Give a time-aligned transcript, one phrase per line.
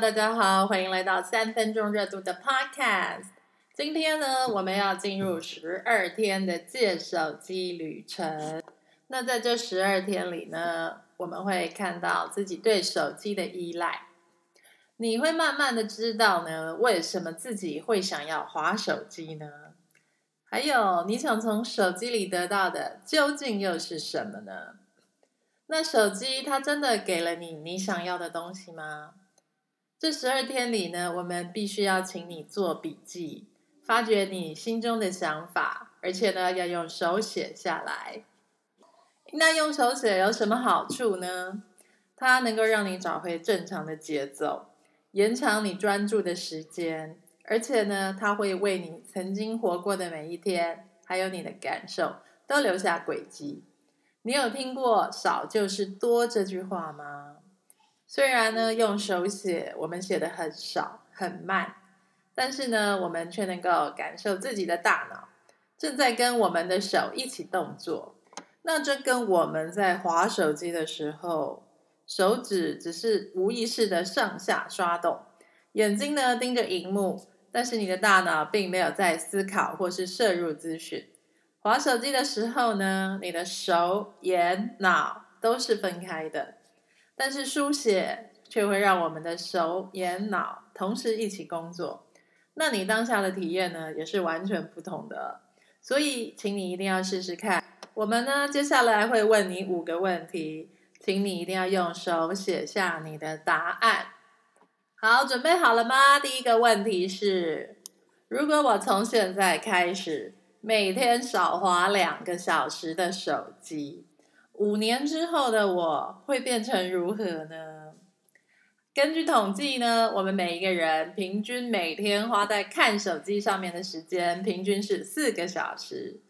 [0.00, 3.24] 大家好，欢迎来到三分钟热度的 Podcast。
[3.74, 8.62] 今天呢，我们要进入十二天的借手机旅程。
[9.08, 14.02] 那在这十二天里呢，我们会看到自己对手机的依赖。
[14.98, 19.50] 你会慢慢的知道呢，为什么自己会想要划手机呢？
[20.44, 24.76] 还有，你想从手机里得到的究竟又是什么呢？
[25.66, 29.14] 那手机它真的给了你你想要的东西吗？
[29.98, 33.48] 这十二天里呢，我们必须要请你做笔记，
[33.82, 38.22] 发掘你心中的想法，而且呢，要用手写下来。
[39.32, 41.64] 那用手写有什么好处呢？
[42.14, 44.66] 它能够让你找回正常的节奏，
[45.10, 52.14] 延长你专注的时间，而且呢，它会为你曾经活过的每一天，还有你的感受，
[52.46, 53.64] 都留下轨迹。
[54.22, 57.37] 你有听过“少就是多”这句话吗？
[58.10, 61.74] 虽然呢，用手写我们写的很少很慢，
[62.34, 65.28] 但是呢，我们却能够感受自己的大脑
[65.76, 68.16] 正在跟我们的手一起动作。
[68.62, 71.68] 那这跟我们在划手机的时候，
[72.06, 75.20] 手指只是无意识的上下刷动，
[75.72, 81.10] 眼睛呢盯着荧幕，但是你的大脑并没有在思考或是摄入资讯。
[81.60, 86.54] 划手机的时候呢，你的手、眼、脑都是分开的，
[87.18, 92.06] 但是书写却会让我们的手、眼、脑同时一起工作。
[92.54, 95.40] 那你当下的体验呢，也是完全不同的。
[95.82, 97.62] 所以，请你一定要试试看。
[97.94, 104.06] 我们呢，接下来会问你五个问题，请你一定要用手写下你的答案。
[105.00, 106.18] 好，准备好了吗？
[106.18, 107.82] 第一个问题是：
[108.28, 110.36] 如果我从现在开始。
[110.60, 114.07] 每天少花两个小时的手机，
[114.58, 117.94] 五年之后的我会变成如何呢？
[118.92, 126.20] 根据统计呢，我们每一个人平均每天花在看手机上面的时间平均是四个小时。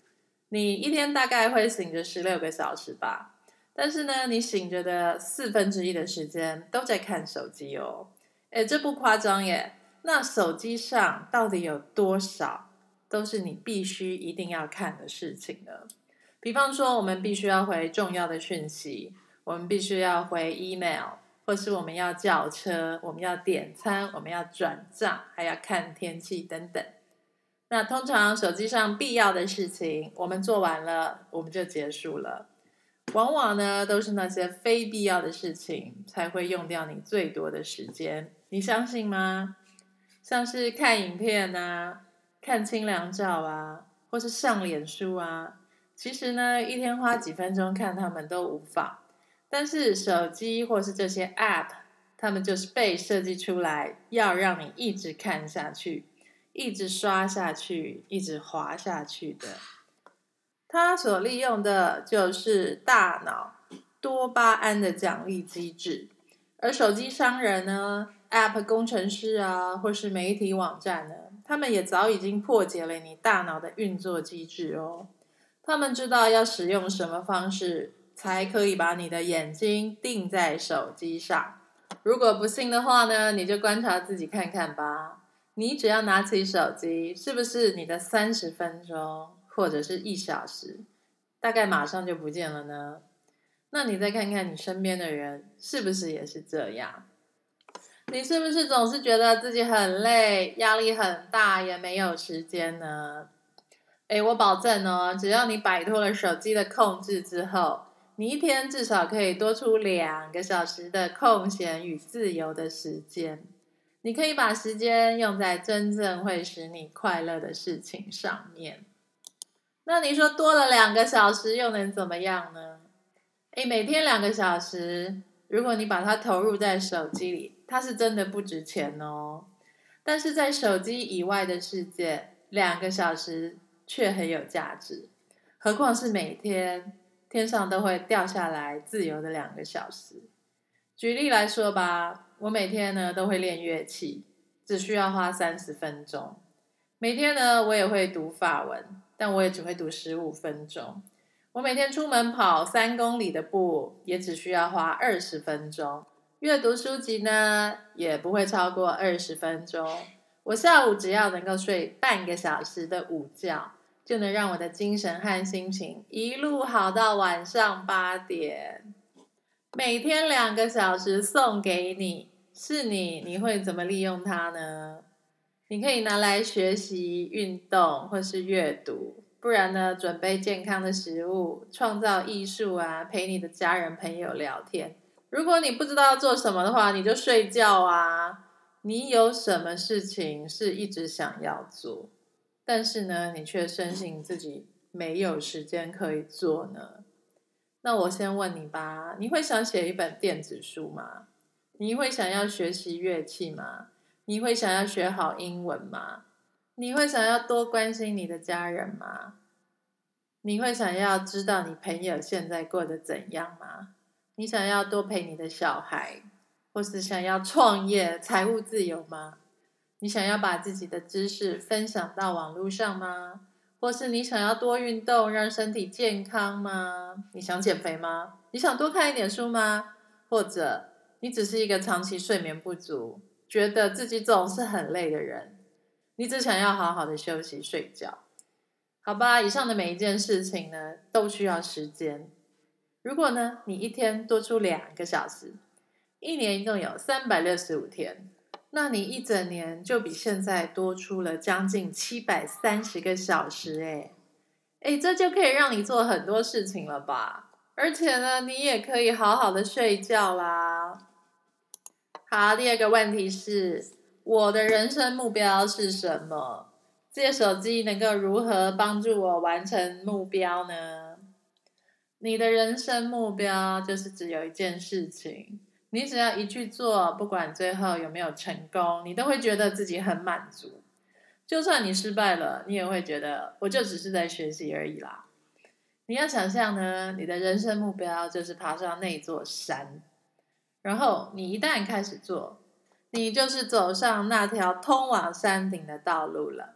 [0.51, 3.37] 你一天大概会醒着十六个小时吧？
[3.73, 8.09] 但是呢，你醒着的四分之一的时间都在看手机哦。
[8.51, 9.75] 哎，这不夸张耶。
[10.03, 12.71] 那手机上到底有多少？
[13.09, 15.73] 都是你必须一定要看的事情呢。
[16.41, 26.85] 比方说，我们必须要回重要的讯息，我们必须要回 email，或是我们要叫车，我们要点餐，我们要转账，还要看天气等等。
[27.71, 32.47] 那通常手机上必要的事情，我们做完了，我们就结束了。
[33.15, 38.33] 往往呢，都是那些非必要的事情才会用掉你最多的时间。
[38.51, 39.57] 你相信吗？
[40.23, 42.03] 像是看影片啊。
[42.41, 45.55] 看清凉照啊，或是上脸书啊，
[45.99, 48.99] 其实呢，一天花几分钟看他们都无妨。
[49.49, 51.71] 但是手机或是这些 App，
[52.17, 56.05] 他们就是被设计出来要让你一直看下去，
[56.53, 59.49] 一直刷下去，一直滑下去的。
[60.69, 63.57] 它所利用的就是大脑
[64.01, 66.07] 多巴胺的奖励机制，
[66.59, 71.15] 而手机商人呢，App 工程师啊，或是媒体网站呢。
[71.45, 75.09] 他们也早已经破解了你大脑的运作机制哦。
[75.69, 81.61] 他们知道要使用什么方式才可以把你的眼睛定在手机上。
[82.03, 85.27] 如果不信的话呢，你就观察自己看看吧。
[85.57, 90.81] 你只要拿起手机，是不是你的三十分钟或者是一小时，
[91.39, 93.03] 大概马上就不见了呢？
[93.69, 97.05] 那你再看看你身边的人，是不是也是这样？
[98.11, 103.29] 你是不是总是觉得自己很累，压力很大，也没有时间呢？
[104.09, 107.81] 哎，我保证哦，只要你摆脱了手机的控制之后，
[108.17, 113.45] 你一天至少可以多出两个小时的空闲与自由的时间。
[114.03, 118.85] 你可以把时间用在真正会使你快乐的事情上面。
[119.85, 122.81] 那你说多了两个小时又能怎么样呢？
[123.53, 127.55] 哎，每天两个小时，如果你把它投入在手机里。
[127.71, 129.45] 它是真的不值钱哦，
[130.03, 135.09] 但是在手机以外的世界，两个小时却很有价值。
[135.59, 136.97] 何况是每天
[137.29, 140.23] 天上都会掉下来自由的两个小时。
[140.95, 144.25] 举例来说吧，我每天呢都会练乐器，
[144.65, 146.37] 只需要花三十分钟。
[146.99, 148.85] 每天呢我也会读法文，
[149.17, 151.03] 但我也只会读十五分钟。
[151.53, 156.05] 我每天出门跑三公里的步，也只需要花二十分钟。
[156.41, 159.99] 阅读书籍呢，也不会超过二十分钟。
[160.45, 163.73] 我下午只要能够睡半个小时的午觉，
[164.09, 168.95] 就能让我的精神和心情一路好到晚上八点。
[169.77, 175.01] 每天两个小时送给你，是你，你会怎么利用它呢？
[175.69, 184.97] 你可以拿来学习、运动或是阅读，不然呢，准备健康的食物、创造艺术啊，陪你的家人朋友聊天。
[185.29, 188.47] 如果你不知道要做什么的话，你就睡觉啊。
[188.81, 192.09] 你有什么事情是一直想要做，
[192.69, 197.03] 但是呢，你却深信自己没有时间可以做呢？
[197.81, 201.29] 那我先问你吧，你会想写一本电子书吗？
[201.79, 203.89] 你会想要学习乐器吗？
[204.27, 206.27] 你会想要学好英文吗？
[206.75, 209.39] 你会想要多关心你的家人吗？
[210.43, 213.95] 你会想要知道你朋友现在过得怎样吗？
[214.35, 216.21] 你想要多陪你的小孩？
[216.75, 219.39] 或是想要创业、财务自由吗？
[220.01, 223.41] 你想要把自己的知识分享到网络上吗？
[223.81, 227.25] 或是你想要多运动，让身体健康吗？
[227.33, 228.35] 你想减肥吗？
[228.53, 229.95] 你想多看一点书吗？
[230.29, 230.91] 或者
[231.21, 235.59] 你只是一个长期睡眠不足，觉得自己总是很累的人？
[236.17, 238.19] 你只想要好好的休息睡觉？
[239.03, 242.31] 好吧，以上的每一件事情呢，都需要时间。
[243.03, 245.55] 如果呢，你一天多出两个小时。
[246.21, 248.29] 一年一共有三百六十五天，
[248.71, 254.13] 那你一整年就比现在多出了将近七百三十个小时，哎，
[254.81, 257.51] 哎，这就可以让你做很多事情了吧？
[257.75, 261.09] 而且呢，你也可以好好的睡觉啦。
[262.29, 263.85] 好，第二个问题是，
[264.25, 266.67] 我的人生目标是什么？
[267.11, 271.17] 这手机能够如何帮助我完成目标呢？
[272.19, 275.61] 你的人生目标就是只有一件事情。
[275.91, 280.83] 你只要一去做，不管最后有没有成功，你都会觉得自己很满足。
[281.47, 285.25] 就算你失败了，你也会觉得我就只是在学习而已啦。
[286.07, 290.03] 你要想象呢，你的人生目标就是爬上那座山，
[290.83, 292.61] 然后你一旦开始做，
[293.11, 296.75] 你就是走上那条通往山顶的道路了。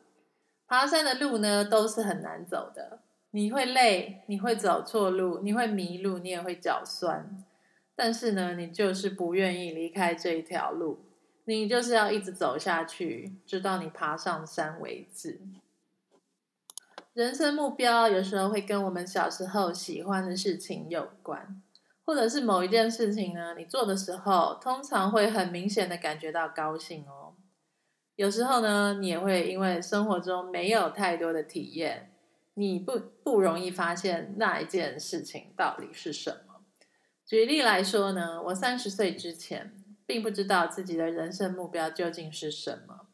[0.67, 3.01] 爬山的路呢，都是很难走的，
[3.33, 7.45] 你会累，你会走错路，你会迷路，你也会脚酸。
[8.05, 11.05] 但是呢，你就是不愿意离开这一条路，
[11.45, 15.41] 你就是要一直走下去，直到你爬上山为止。
[17.13, 21.63] 人生目标有时候会跟我们小时候喜欢的事情有关，
[22.05, 27.35] 或者是某一件事情呢，你做的时候，通常会很明显的感觉到高兴哦。
[28.17, 32.11] 有时候呢，你也会因为生活中没有太多的体验，
[32.55, 36.52] 你不不容易发现那一件事情到底是什么。
[37.33, 39.73] 举例来说呢，我三十岁之前
[40.05, 43.07] 并不知道自己的人生目标究竟是什么，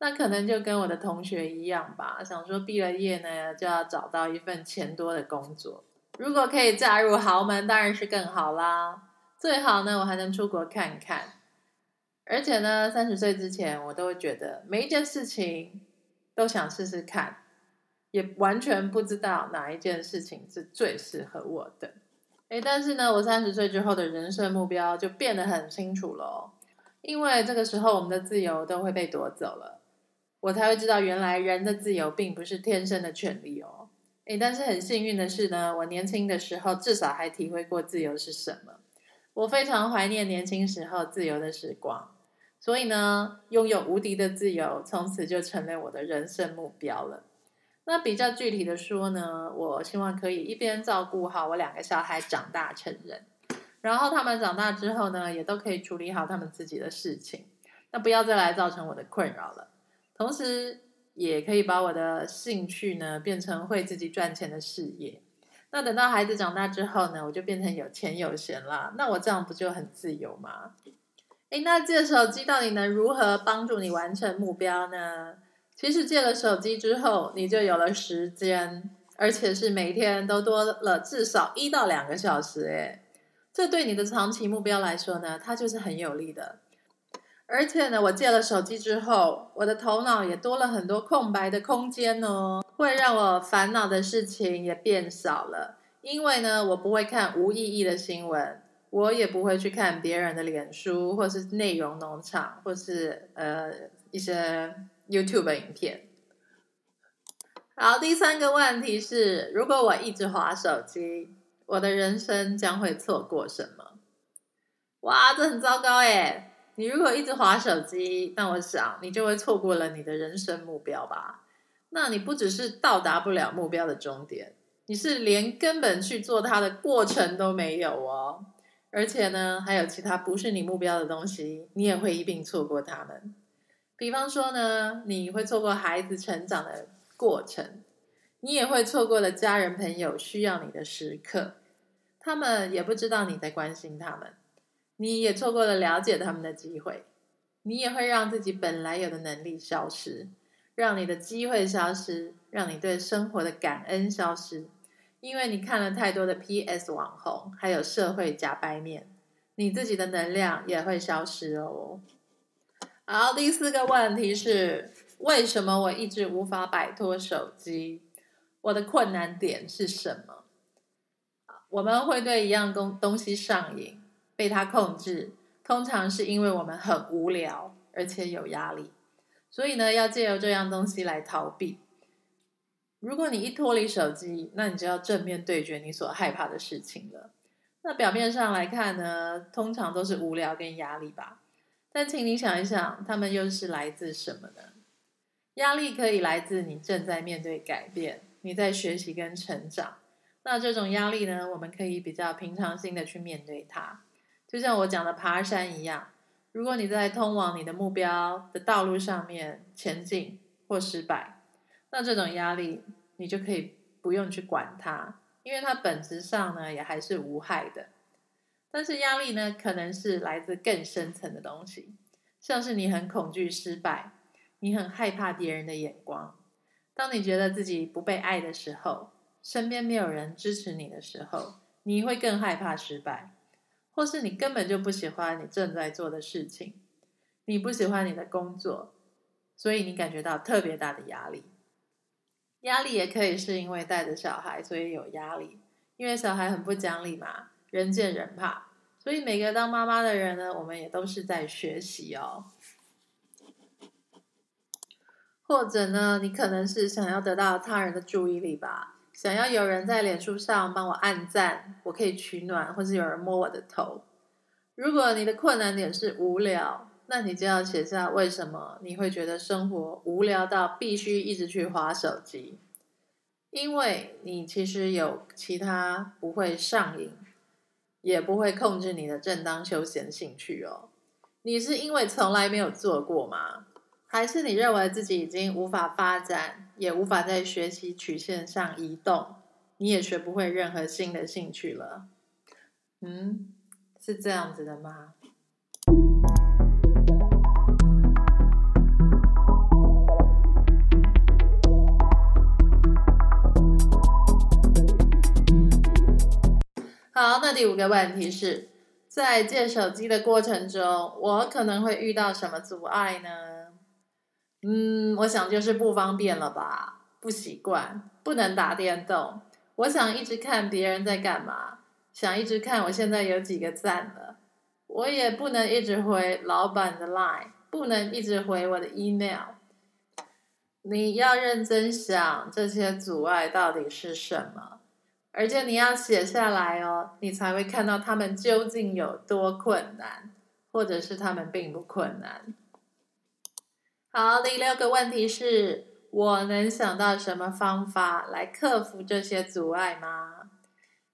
[0.00, 5.84] 那可能就跟我的同学一样吧，想说毕了业呢就要找到一份钱多的工作，
[6.18, 9.04] 如果可以嫁入豪门当然是更好啦，
[9.38, 11.34] 最好呢我还能出国看看，
[12.24, 15.80] 而且呢三十岁之前我都会觉得每一件事情
[16.34, 17.44] 都想试试看，
[18.10, 21.92] 也完全不知道哪一件事情是最适合我的。
[22.50, 26.52] 哎，但是呢，我三十岁之后的人生目标就变得很清楚了，
[27.00, 29.80] 因为这个时候我们的自由都会被夺走了，
[30.40, 33.88] 我才会知道原来人的自由并不是天生的权利哦。
[34.24, 38.72] 哎，但是很幸运的是呢，我年轻的时候至少还体会过自由是什么，
[39.32, 42.16] 我非常怀念年轻时候自由的时光，
[42.58, 47.22] 所以呢，拥有无敌的自由，从此就成了我的人生目标了。
[47.84, 53.24] 那比较具体的说呢，我希望可以一边照顾好我两个小孩长大成人，
[53.80, 57.46] 然后他们长大之后呢，也都可以处理好他们自己的事情，
[57.90, 59.68] 那不要再来造成我的困扰了。
[60.14, 60.80] 同时，
[61.14, 65.22] 也可以把我的兴趣呢变成会自己赚钱的事业。
[65.72, 68.92] 那等到孩子长大之后呢，我就变成有钱有闲啦。
[68.96, 70.74] 那我这样不就很自由吗？
[71.50, 75.34] 哎，那这手机到底能如何帮助你完成目标呢？
[75.76, 82.62] 其实借了手机之后，你就有了时间，而且是每天都多了至少一到两个小时。
[82.66, 83.02] 诶
[83.52, 86.60] 这对你的长期目标来说呢，它就是很有利的。
[87.46, 95.78] 而且呢，我借了手机之后，我的头脑也多了很多空白的空间哦，会让我烦恼的事情也变少了。
[96.02, 103.72] 因为呢，我不会看无意义的新闻，我也不会去看别人的脸书，或是内容农场，或是呃
[104.10, 104.74] 一些。
[105.10, 106.02] YouTube 影片。
[107.74, 111.34] 好，第三个问题是：如果我一直滑手机，
[111.66, 113.98] 我的人生将会错过什么？
[115.00, 116.54] 哇，这很糟糕哎！
[116.76, 121.42] 你如果一直滑手机，那我想你就会错过了你的人生目标吧？
[121.88, 124.54] 那你不只是到达不了目标的终点，
[124.86, 128.44] 你是连根本去做它的过程都没有哦。
[128.92, 133.34] 而且呢，还有其他不是你目标的东西，你也会一并错过他们。
[133.96, 137.82] 比方说呢，你会错过孩子成长的过程，
[138.40, 141.54] 你也会错过了家人朋友需要你的时刻，
[142.18, 144.32] 他们也不知道你在关心他们，
[144.96, 147.04] 你也错过了了解他们的机会，
[147.62, 150.28] 你也会让自己本来有的能力消失，
[150.74, 154.64] 让你的机会消失，让你对生活的感恩消失。
[155.20, 159.06] 因为你看了太多的 PS 网红，还有社会假白面，
[159.56, 162.00] 你自己的能量也会消失哦。
[163.04, 168.02] 好，第四个问题是：为什么我一直无法摆脱手机？
[168.62, 170.44] 我的困难点是什么？
[171.68, 174.02] 我们会对一样东东西上瘾，
[174.34, 178.90] 被它控制，通常是因为我们很无聊，而且有压力，
[179.50, 181.78] 所以呢，要借由这样东西来逃避。
[183.00, 187.30] 如果你一脱离手机，那你就要正面对决你所害怕的事情了。
[187.82, 191.40] 那表面上来看呢，通常都是无聊跟压力吧。
[191.90, 194.74] 但请你想一想，他们又是来自什么呢？
[195.54, 199.96] 压力可以来自你正在面对改变，你在学习跟成长。
[200.42, 204.04] 那这种压力呢，我们可以比较平常心的去面对它。
[204.46, 206.08] 就像我讲的爬山一样，
[206.52, 210.38] 如果你在通往你的目标的道路上面前进
[210.68, 211.39] 或失败。
[211.90, 212.82] 那这种压力，
[213.16, 217.86] 你就可以不用去管它，因为它本质上呢也还是无害的。
[218.70, 221.96] 但是压力呢，可能是来自更深层的东西，
[222.38, 224.12] 像是你很恐惧失败，
[224.60, 226.38] 你很害怕别人的眼光。
[226.94, 229.10] 当你觉得自己不被爱的时候，
[229.42, 233.34] 身边没有人支持你的时候，你会更害怕失败，
[233.90, 236.74] 或是你根本就不喜欢你正在做的事情，
[237.46, 238.94] 你不喜欢你的工作，
[239.56, 241.42] 所以你感觉到特别大的压力。
[242.62, 245.58] 压力也可以是因为带着小孩，所以有压力。
[245.96, 248.66] 因为小孩很不讲理嘛，人见人怕。
[248.98, 252.44] 所以每个当妈妈的人呢，我们也都是在学习哦。
[255.42, 264.02] 或者呢，你可能是想要得到他人的注意力吧，想要有人在脸书上帮我按赞，我可以取暖，或是有人摸我的头。
[264.74, 266.89] 如果你的困难点是无聊。
[267.12, 272.60] 那你就要写下为什么你会觉得生活无聊到必须一直去划手机？
[273.50, 277.10] 因为你其实有其他不会上瘾，
[278.00, 280.88] 也不会控制你的正当休闲兴趣哦。
[281.42, 283.66] 你是因为从来没有做过吗？
[284.06, 289.34] 还是你认为自己已经无法发展，也无法在学习曲线上移动，
[289.78, 292.06] 你也学不会任何新的兴趣了？
[293.00, 293.52] 嗯，
[293.98, 295.14] 是这样子的吗？
[307.20, 308.70] 好，那第五个问题是
[309.06, 313.28] 在借手机的过程中，我可能会遇到什么阻碍呢？
[314.62, 319.38] 嗯，我想就是不方便了吧，不习惯，不能打电动。
[319.74, 324.36] 我想一直看别人在干嘛，想一直看我现在有几个赞了。
[324.86, 329.56] 我也不能一直回老板的 line，不能一直回我的 email。
[330.84, 334.79] 你要认真想这些阻碍到底是什么。
[335.32, 340.34] 而且你要写下来哦，你才会看到他们究竟有多困难，
[340.72, 342.54] 或者是他们并不困难。
[344.12, 350.50] 好，第六个问题是我能想到什么方法来克服这些阻碍吗？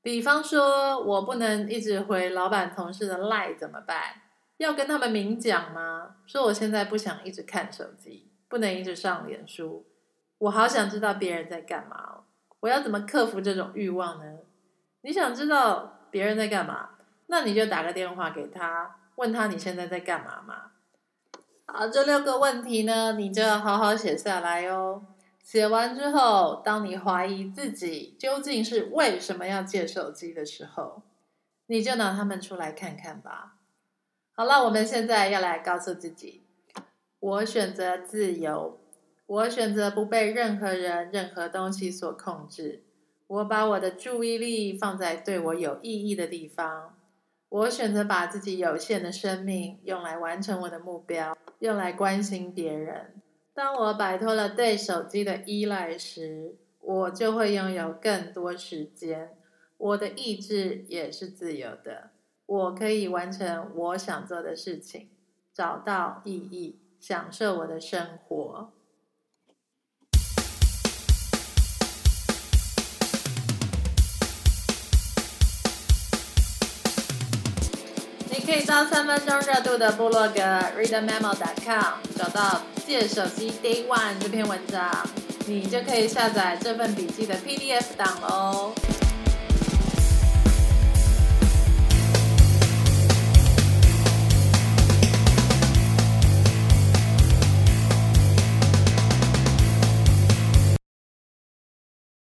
[0.00, 4.22] 比方说，我不能一直回老板同事的赖怎么办？
[4.56, 6.16] 要跟他们明讲吗？
[6.26, 9.84] 说我现在不想一直看手机，不能一直上脸书，
[10.38, 12.15] 我好想知道别人在干嘛哦。
[12.60, 14.38] 我要怎么克服这种欲望呢？
[15.02, 16.90] 你想知道别人在干嘛？
[17.26, 20.72] 那你就打个电话给他，问他你现在在干嘛嘛。
[21.66, 25.04] 好，这六个问题呢，你就要好好写下来哦。
[25.42, 31.02] 写完之后，当你怀疑自己究竟是为什么要借手机的时候，
[31.66, 33.56] 你就拿他们出来看看吧。
[34.32, 36.44] 好了，我们现在要来告诉自己：
[37.20, 38.80] 我选择自由。
[39.26, 42.84] 我选择不被任何人、任何东西所控制。
[43.26, 46.96] 我把我的注意力放在对我有意义的地方。
[47.48, 53.20] 我选择把自己有限的生命用来完成我的目标，用来关心别人。
[53.52, 59.36] 当我摆脱了对手机的依赖时，我就会拥有更多时间。
[59.76, 62.10] 我的意志也是自由的。
[62.46, 65.08] 我可以完成我想做的事情，
[65.52, 68.72] 找到意义，享受我的生活。
[78.38, 80.42] 你可以到三分钟热度的部落格
[80.78, 84.90] readmemo.com 找到借手机 Day One 这篇文章，
[85.46, 88.74] 你就可以下载这份笔记的 PDF 档喽。